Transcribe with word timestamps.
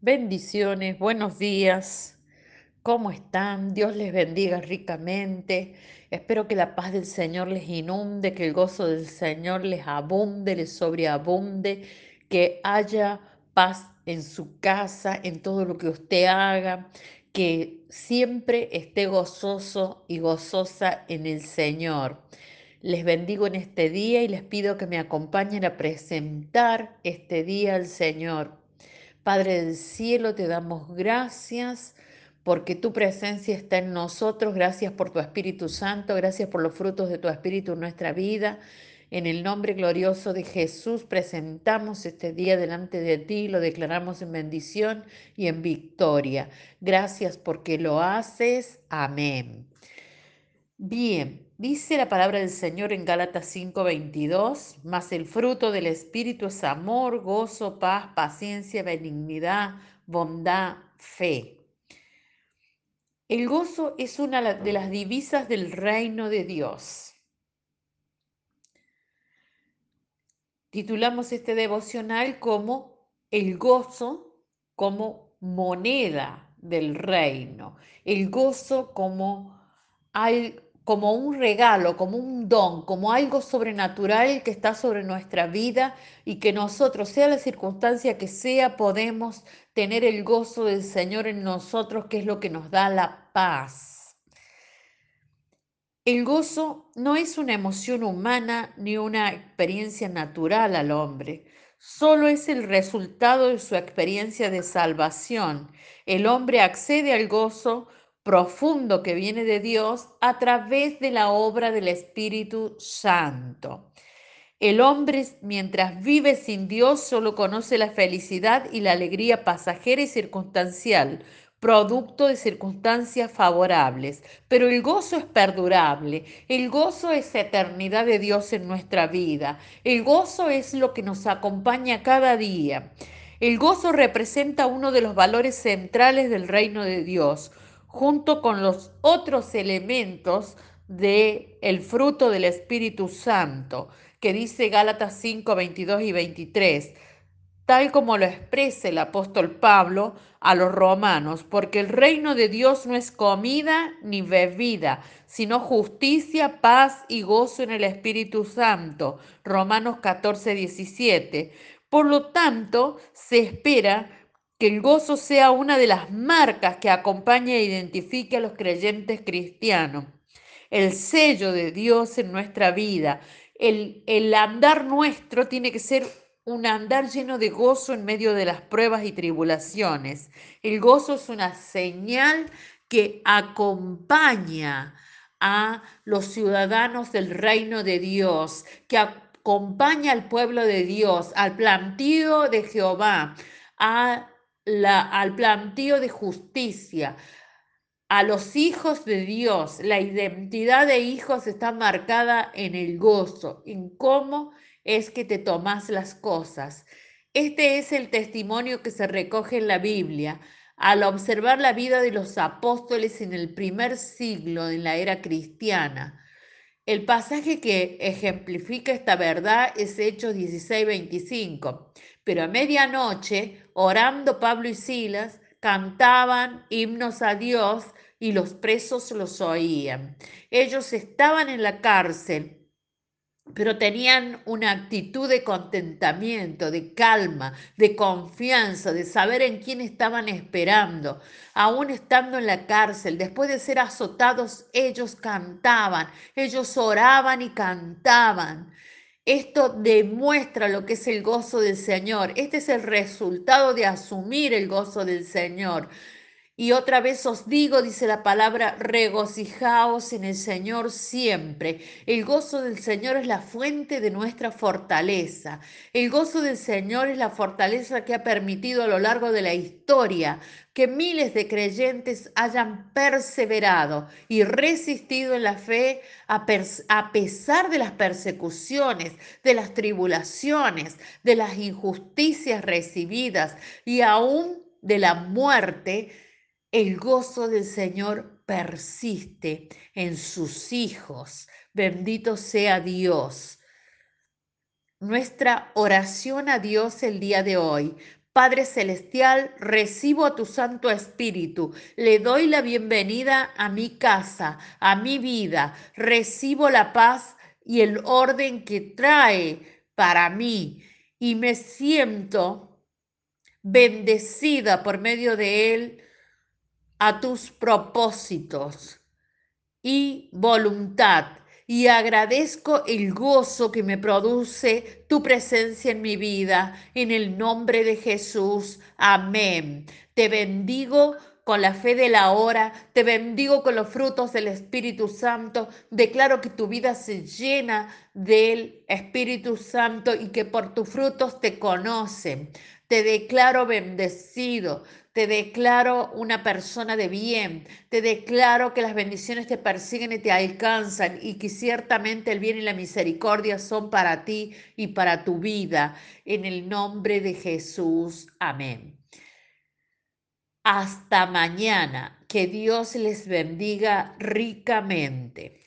Bendiciones, 0.00 0.96
buenos 0.96 1.40
días. 1.40 2.16
¿Cómo 2.84 3.10
están? 3.10 3.74
Dios 3.74 3.96
les 3.96 4.12
bendiga 4.12 4.60
ricamente. 4.60 5.74
Espero 6.12 6.46
que 6.46 6.54
la 6.54 6.76
paz 6.76 6.92
del 6.92 7.04
Señor 7.04 7.48
les 7.48 7.68
inunde, 7.68 8.32
que 8.32 8.46
el 8.46 8.52
gozo 8.52 8.86
del 8.86 9.08
Señor 9.08 9.64
les 9.64 9.88
abunde, 9.88 10.54
les 10.54 10.72
sobreabunde, 10.72 11.82
que 12.28 12.60
haya 12.62 13.18
paz 13.54 13.88
en 14.06 14.22
su 14.22 14.60
casa, 14.60 15.18
en 15.20 15.42
todo 15.42 15.64
lo 15.64 15.78
que 15.78 15.88
usted 15.88 16.26
haga, 16.26 16.92
que 17.32 17.80
siempre 17.88 18.68
esté 18.70 19.06
gozoso 19.08 20.04
y 20.06 20.20
gozosa 20.20 21.06
en 21.08 21.26
el 21.26 21.40
Señor. 21.40 22.22
Les 22.82 23.04
bendigo 23.04 23.48
en 23.48 23.56
este 23.56 23.90
día 23.90 24.22
y 24.22 24.28
les 24.28 24.42
pido 24.42 24.78
que 24.78 24.86
me 24.86 25.00
acompañen 25.00 25.64
a 25.64 25.76
presentar 25.76 26.96
este 27.02 27.42
día 27.42 27.74
al 27.74 27.86
Señor. 27.88 28.57
Padre 29.28 29.62
del 29.62 29.76
cielo, 29.76 30.34
te 30.34 30.46
damos 30.46 30.96
gracias 30.96 31.94
porque 32.44 32.74
tu 32.74 32.94
presencia 32.94 33.54
está 33.54 33.76
en 33.76 33.92
nosotros. 33.92 34.54
Gracias 34.54 34.90
por 34.90 35.10
tu 35.10 35.18
Espíritu 35.18 35.68
Santo, 35.68 36.14
gracias 36.14 36.48
por 36.48 36.62
los 36.62 36.72
frutos 36.72 37.10
de 37.10 37.18
tu 37.18 37.28
Espíritu 37.28 37.74
en 37.74 37.80
nuestra 37.80 38.14
vida. 38.14 38.58
En 39.10 39.26
el 39.26 39.42
nombre 39.42 39.74
glorioso 39.74 40.32
de 40.32 40.44
Jesús 40.44 41.04
presentamos 41.04 42.06
este 42.06 42.32
día 42.32 42.56
delante 42.56 43.02
de 43.02 43.18
ti, 43.18 43.48
lo 43.48 43.60
declaramos 43.60 44.22
en 44.22 44.32
bendición 44.32 45.04
y 45.36 45.48
en 45.48 45.60
victoria. 45.60 46.48
Gracias 46.80 47.36
porque 47.36 47.76
lo 47.76 48.00
haces. 48.00 48.80
Amén. 48.88 49.66
Bien, 50.80 51.52
dice 51.58 51.96
la 51.96 52.08
palabra 52.08 52.38
del 52.38 52.50
Señor 52.50 52.92
en 52.92 53.04
Gálatas 53.04 53.46
5:22, 53.46 54.78
mas 54.84 55.10
el 55.10 55.26
fruto 55.26 55.72
del 55.72 55.88
Espíritu 55.88 56.46
es 56.46 56.62
amor, 56.62 57.20
gozo, 57.20 57.80
paz, 57.80 58.12
paciencia, 58.14 58.84
benignidad, 58.84 59.74
bondad, 60.06 60.76
fe. 60.96 61.58
El 63.26 63.48
gozo 63.48 63.96
es 63.98 64.20
una 64.20 64.54
de 64.54 64.72
las 64.72 64.88
divisas 64.88 65.48
del 65.48 65.72
reino 65.72 66.28
de 66.28 66.44
Dios. 66.44 67.16
Titulamos 70.70 71.32
este 71.32 71.56
devocional 71.56 72.38
como 72.38 73.08
el 73.32 73.58
gozo 73.58 74.44
como 74.76 75.34
moneda 75.40 76.54
del 76.56 76.94
reino, 76.94 77.76
el 78.04 78.30
gozo 78.30 78.94
como 78.94 79.58
algo 80.12 80.67
como 80.88 81.12
un 81.12 81.38
regalo, 81.38 81.98
como 81.98 82.16
un 82.16 82.48
don, 82.48 82.86
como 82.86 83.12
algo 83.12 83.42
sobrenatural 83.42 84.42
que 84.42 84.50
está 84.50 84.72
sobre 84.74 85.04
nuestra 85.04 85.46
vida 85.46 85.94
y 86.24 86.36
que 86.36 86.54
nosotros, 86.54 87.10
sea 87.10 87.28
la 87.28 87.36
circunstancia 87.36 88.16
que 88.16 88.26
sea, 88.26 88.78
podemos 88.78 89.44
tener 89.74 90.02
el 90.02 90.24
gozo 90.24 90.64
del 90.64 90.82
Señor 90.82 91.26
en 91.26 91.42
nosotros, 91.42 92.06
que 92.06 92.20
es 92.20 92.24
lo 92.24 92.40
que 92.40 92.48
nos 92.48 92.70
da 92.70 92.88
la 92.88 93.28
paz. 93.34 94.16
El 96.06 96.24
gozo 96.24 96.90
no 96.94 97.16
es 97.16 97.36
una 97.36 97.52
emoción 97.52 98.02
humana 98.02 98.72
ni 98.78 98.96
una 98.96 99.30
experiencia 99.30 100.08
natural 100.08 100.74
al 100.74 100.90
hombre, 100.90 101.44
solo 101.76 102.28
es 102.28 102.48
el 102.48 102.62
resultado 102.62 103.48
de 103.48 103.58
su 103.58 103.76
experiencia 103.76 104.48
de 104.48 104.62
salvación. 104.62 105.70
El 106.06 106.26
hombre 106.26 106.62
accede 106.62 107.12
al 107.12 107.28
gozo 107.28 107.88
profundo 108.28 109.02
que 109.02 109.14
viene 109.14 109.44
de 109.44 109.58
Dios 109.58 110.08
a 110.20 110.38
través 110.38 111.00
de 111.00 111.10
la 111.10 111.30
obra 111.30 111.70
del 111.70 111.88
Espíritu 111.88 112.76
Santo. 112.78 113.90
El 114.60 114.82
hombre, 114.82 115.26
mientras 115.40 116.02
vive 116.02 116.36
sin 116.36 116.68
Dios, 116.68 117.00
solo 117.00 117.34
conoce 117.34 117.78
la 117.78 117.92
felicidad 117.92 118.70
y 118.70 118.80
la 118.82 118.92
alegría 118.92 119.46
pasajera 119.46 120.02
y 120.02 120.06
circunstancial, 120.06 121.24
producto 121.58 122.26
de 122.26 122.36
circunstancias 122.36 123.32
favorables. 123.32 124.22
Pero 124.46 124.68
el 124.68 124.82
gozo 124.82 125.16
es 125.16 125.24
perdurable, 125.24 126.26
el 126.48 126.68
gozo 126.68 127.10
es 127.10 127.34
eternidad 127.34 128.04
de 128.04 128.18
Dios 128.18 128.52
en 128.52 128.68
nuestra 128.68 129.06
vida, 129.06 129.58
el 129.84 130.02
gozo 130.04 130.50
es 130.50 130.74
lo 130.74 130.92
que 130.92 131.02
nos 131.02 131.26
acompaña 131.26 132.02
cada 132.02 132.36
día. 132.36 132.92
El 133.40 133.56
gozo 133.56 133.90
representa 133.90 134.66
uno 134.66 134.92
de 134.92 135.00
los 135.00 135.14
valores 135.14 135.54
centrales 135.54 136.28
del 136.28 136.46
reino 136.46 136.84
de 136.84 137.04
Dios, 137.04 137.52
junto 137.98 138.42
con 138.42 138.62
los 138.62 138.92
otros 139.00 139.56
elementos 139.56 140.56
del 140.86 141.58
el 141.60 141.80
fruto 141.80 142.30
del 142.30 142.44
Espíritu 142.44 143.08
Santo, 143.08 143.88
que 144.20 144.32
dice 144.32 144.68
Gálatas 144.68 145.18
5, 145.20 145.56
22 145.56 146.02
y 146.02 146.12
23, 146.12 146.94
tal 147.66 147.90
como 147.90 148.16
lo 148.16 148.24
expresa 148.24 148.88
el 148.88 148.98
apóstol 148.98 149.56
Pablo 149.56 150.14
a 150.38 150.54
los 150.54 150.70
romanos, 150.70 151.42
porque 151.42 151.80
el 151.80 151.88
reino 151.88 152.36
de 152.36 152.48
Dios 152.48 152.86
no 152.86 152.94
es 152.94 153.10
comida 153.10 153.92
ni 154.00 154.22
bebida, 154.22 155.02
sino 155.26 155.58
justicia, 155.58 156.60
paz 156.60 157.04
y 157.08 157.22
gozo 157.22 157.64
en 157.64 157.72
el 157.72 157.82
Espíritu 157.82 158.44
Santo. 158.44 159.18
Romanos 159.42 159.96
14, 160.00 160.54
17. 160.54 161.52
Por 161.90 162.06
lo 162.06 162.26
tanto, 162.26 162.98
se 163.12 163.40
espera 163.40 164.08
que 164.58 164.66
el 164.66 164.80
gozo 164.80 165.16
sea 165.16 165.50
una 165.52 165.78
de 165.78 165.86
las 165.86 166.10
marcas 166.10 166.78
que 166.78 166.90
acompaña 166.90 167.54
e 167.54 167.62
identifique 167.62 168.36
a 168.36 168.40
los 168.40 168.52
creyentes 168.52 169.20
cristianos. 169.24 170.06
El 170.70 170.92
sello 170.92 171.52
de 171.52 171.70
Dios 171.70 172.18
en 172.18 172.32
nuestra 172.32 172.72
vida, 172.72 173.20
el, 173.54 174.02
el 174.06 174.34
andar 174.34 174.84
nuestro 174.84 175.48
tiene 175.48 175.72
que 175.72 175.78
ser 175.78 176.06
un 176.44 176.66
andar 176.66 177.08
lleno 177.08 177.38
de 177.38 177.50
gozo 177.50 177.94
en 177.94 178.04
medio 178.04 178.34
de 178.34 178.46
las 178.46 178.60
pruebas 178.62 179.04
y 179.04 179.12
tribulaciones. 179.12 180.30
El 180.62 180.80
gozo 180.80 181.14
es 181.14 181.28
una 181.28 181.54
señal 181.54 182.50
que 182.88 183.22
acompaña 183.24 184.94
a 185.40 185.82
los 186.04 186.26
ciudadanos 186.26 187.12
del 187.12 187.30
reino 187.30 187.84
de 187.84 187.98
Dios, 187.98 188.64
que 188.88 188.98
acompaña 188.98 190.12
al 190.12 190.28
pueblo 190.28 190.64
de 190.64 190.82
Dios, 190.84 191.32
al 191.36 191.54
plantío 191.54 192.48
de 192.48 192.64
Jehová, 192.64 193.36
a 193.78 194.28
al 194.86 195.34
plantío 195.34 196.00
de 196.00 196.08
justicia, 196.08 197.16
a 198.08 198.22
los 198.22 198.56
hijos 198.56 199.04
de 199.04 199.24
Dios. 199.24 199.80
La 199.82 200.00
identidad 200.00 200.86
de 200.86 200.98
hijos 200.98 201.46
está 201.46 201.72
marcada 201.72 202.50
en 202.54 202.74
el 202.74 202.98
gozo, 202.98 203.62
en 203.66 203.90
cómo 203.96 204.52
es 204.84 205.10
que 205.10 205.24
te 205.24 205.38
tomas 205.38 205.90
las 205.90 206.14
cosas. 206.14 206.86
Este 207.34 207.78
es 207.78 207.92
el 207.92 208.10
testimonio 208.10 208.82
que 208.82 208.90
se 208.90 209.06
recoge 209.06 209.58
en 209.58 209.68
la 209.68 209.78
Biblia. 209.78 210.40
Al 210.76 211.02
observar 211.02 211.60
la 211.60 211.72
vida 211.72 212.00
de 212.00 212.12
los 212.12 212.38
apóstoles 212.38 213.20
en 213.20 213.32
el 213.32 213.52
primer 213.54 213.96
siglo 213.96 214.68
en 214.70 214.84
la 214.84 214.96
era 214.96 215.20
cristiana, 215.20 216.24
el 216.86 217.04
pasaje 217.04 217.60
que 217.60 217.98
ejemplifica 218.00 218.92
esta 218.92 219.14
verdad 219.14 219.74
es 219.76 219.98
Hechos 219.98 220.34
16, 220.34 220.86
25. 220.86 221.92
Pero 222.28 222.42
a 222.42 222.46
medianoche, 222.46 223.70
orando 223.72 224.38
Pablo 224.38 224.68
y 224.68 224.74
Silas, 224.74 225.40
cantaban 225.60 226.66
himnos 226.68 227.22
a 227.22 227.34
Dios 227.36 227.86
y 228.18 228.32
los 228.32 228.52
presos 228.52 229.10
los 229.12 229.40
oían. 229.40 230.14
Ellos 230.50 230.92
estaban 230.92 231.48
en 231.48 231.62
la 231.62 231.80
cárcel 231.80 232.58
pero 233.54 233.78
tenían 233.78 234.42
una 234.44 234.70
actitud 234.72 235.28
de 235.28 235.42
contentamiento, 235.42 236.70
de 236.70 236.92
calma, 236.92 237.54
de 237.76 237.96
confianza, 237.96 238.92
de 238.92 239.04
saber 239.04 239.42
en 239.42 239.62
quién 239.62 239.80
estaban 239.80 240.28
esperando. 240.28 241.20
Aún 241.54 241.90
estando 241.90 242.38
en 242.38 242.46
la 242.46 242.66
cárcel, 242.66 243.16
después 243.16 243.48
de 243.48 243.58
ser 243.58 243.78
azotados, 243.78 244.66
ellos 244.72 245.16
cantaban, 245.16 246.08
ellos 246.34 246.76
oraban 246.76 247.42
y 247.42 247.50
cantaban. 247.50 248.70
Esto 249.28 249.68
demuestra 249.68 250.68
lo 250.70 250.86
que 250.86 250.94
es 250.94 251.06
el 251.06 251.22
gozo 251.22 251.60
del 251.60 251.76
Señor. 251.76 252.32
Este 252.34 252.56
es 252.56 252.70
el 252.70 252.82
resultado 252.82 253.74
de 253.74 253.84
asumir 253.84 254.54
el 254.54 254.68
gozo 254.68 255.04
del 255.04 255.22
Señor. 255.22 255.90
Y 256.60 256.72
otra 256.72 257.00
vez 257.00 257.24
os 257.24 257.48
digo, 257.48 257.82
dice 257.82 258.08
la 258.08 258.24
palabra, 258.24 258.74
regocijaos 258.80 260.12
en 260.12 260.24
el 260.24 260.34
Señor 260.34 260.90
siempre. 260.90 261.82
El 262.04 262.24
gozo 262.24 262.60
del 262.62 262.80
Señor 262.80 263.16
es 263.16 263.28
la 263.28 263.40
fuente 263.40 264.00
de 264.00 264.10
nuestra 264.10 264.50
fortaleza. 264.50 265.60
El 265.92 266.10
gozo 266.10 266.40
del 266.40 266.56
Señor 266.56 267.06
es 267.06 267.16
la 267.16 267.30
fortaleza 267.30 268.04
que 268.04 268.12
ha 268.12 268.24
permitido 268.24 268.82
a 268.82 268.88
lo 268.88 268.98
largo 268.98 269.30
de 269.30 269.42
la 269.42 269.54
historia 269.54 270.40
que 270.72 270.88
miles 270.88 271.32
de 271.32 271.46
creyentes 271.46 272.32
hayan 272.34 272.92
perseverado 272.92 274.08
y 274.26 274.42
resistido 274.42 275.36
en 275.36 275.44
la 275.44 275.54
fe 275.54 276.02
a, 276.26 276.44
pesar 277.12 277.70
de 277.70 277.78
las 277.78 277.92
persecuciones, 277.92 279.12
de 279.44 279.54
las 279.54 279.74
tribulaciones, 279.74 280.96
de 281.22 281.36
las 281.36 281.56
injusticias 281.56 282.64
recibidas 282.64 283.56
y 283.84 284.00
aún 284.00 284.64
de 284.82 284.98
la 284.98 285.14
muerte 285.14 286.27
el 286.70 286.96
gozo 286.98 287.48
del 287.48 287.64
Señor 287.64 288.42
persiste 288.44 289.68
en 289.94 290.16
sus 290.16 290.72
hijos. 290.72 291.48
Bendito 291.72 292.36
sea 292.36 292.80
Dios. 292.80 293.58
Nuestra 295.00 295.70
oración 295.74 296.48
a 296.48 296.58
Dios 296.58 297.02
el 297.02 297.20
día 297.20 297.42
de 297.42 297.56
hoy. 297.56 297.96
Padre 298.32 298.66
Celestial, 298.66 299.54
recibo 299.58 300.24
a 300.24 300.36
tu 300.36 300.46
Santo 300.46 300.90
Espíritu, 300.90 301.74
le 301.96 302.20
doy 302.20 302.46
la 302.46 302.60
bienvenida 302.60 303.52
a 303.56 303.68
mi 303.68 303.98
casa, 303.98 304.58
a 304.78 304.94
mi 304.94 305.18
vida, 305.18 305.74
recibo 305.96 306.70
la 306.70 306.92
paz 306.92 307.36
y 307.64 307.80
el 307.80 308.00
orden 308.04 308.64
que 308.64 308.80
trae 308.80 309.82
para 309.96 310.30
mí 310.30 310.84
y 311.18 311.34
me 311.34 311.56
siento 311.56 312.80
bendecida 313.62 314.84
por 314.84 314.98
medio 314.98 315.36
de 315.36 315.74
él 315.74 316.07
a 316.98 317.20
tus 317.20 317.50
propósitos 317.50 319.00
y 319.82 320.28
voluntad 320.32 321.38
y 321.70 321.86
agradezco 321.88 322.82
el 322.86 323.12
gozo 323.12 323.70
que 323.70 323.82
me 323.82 323.98
produce 323.98 325.04
tu 325.06 325.22
presencia 325.22 325.90
en 325.90 326.00
mi 326.00 326.16
vida. 326.16 326.74
En 326.94 327.10
el 327.10 327.36
nombre 327.36 327.84
de 327.84 327.96
Jesús. 327.96 328.80
Amén. 328.96 329.84
Te 330.14 330.30
bendigo 330.30 331.14
con 331.44 331.60
la 331.60 331.74
fe 331.74 331.94
de 331.94 332.08
la 332.08 332.32
hora, 332.32 332.72
te 332.92 333.02
bendigo 333.02 333.62
con 333.62 333.74
los 333.74 333.88
frutos 333.88 334.32
del 334.32 334.48
Espíritu 334.48 335.08
Santo, 335.08 335.68
declaro 335.90 336.42
que 336.42 336.50
tu 336.50 336.68
vida 336.68 336.94
se 336.94 337.24
llena 337.24 337.94
del 338.12 338.84
Espíritu 338.86 339.56
Santo 339.56 340.14
y 340.14 340.28
que 340.28 340.44
por 340.44 340.74
tus 340.74 340.88
frutos 340.88 341.40
te 341.40 341.58
conocen. 341.58 342.50
Te 342.88 343.02
declaro 343.02 343.66
bendecido, 343.66 344.82
te 345.12 345.26
declaro 345.26 346.10
una 346.14 346.42
persona 346.42 346.96
de 346.96 347.08
bien, 347.08 347.66
te 347.90 348.00
declaro 348.00 348.72
que 348.72 348.82
las 348.82 348.94
bendiciones 348.94 349.46
te 349.46 349.58
persiguen 349.58 350.12
y 350.12 350.18
te 350.18 350.32
alcanzan 350.32 351.18
y 351.20 351.34
que 351.34 351.50
ciertamente 351.50 352.32
el 352.32 352.40
bien 352.40 352.56
y 352.58 352.62
la 352.62 352.72
misericordia 352.72 353.58
son 353.58 353.90
para 353.90 354.24
ti 354.24 354.54
y 354.76 354.88
para 354.88 355.24
tu 355.24 355.38
vida. 355.38 355.96
En 356.24 356.44
el 356.46 356.68
nombre 356.68 357.20
de 357.20 357.34
Jesús. 357.34 358.28
Amén. 358.38 358.98
Hasta 360.64 361.26
mañana. 361.26 362.14
Que 362.28 362.46
Dios 362.46 362.94
les 362.94 363.26
bendiga 363.26 364.14
ricamente. 364.18 365.56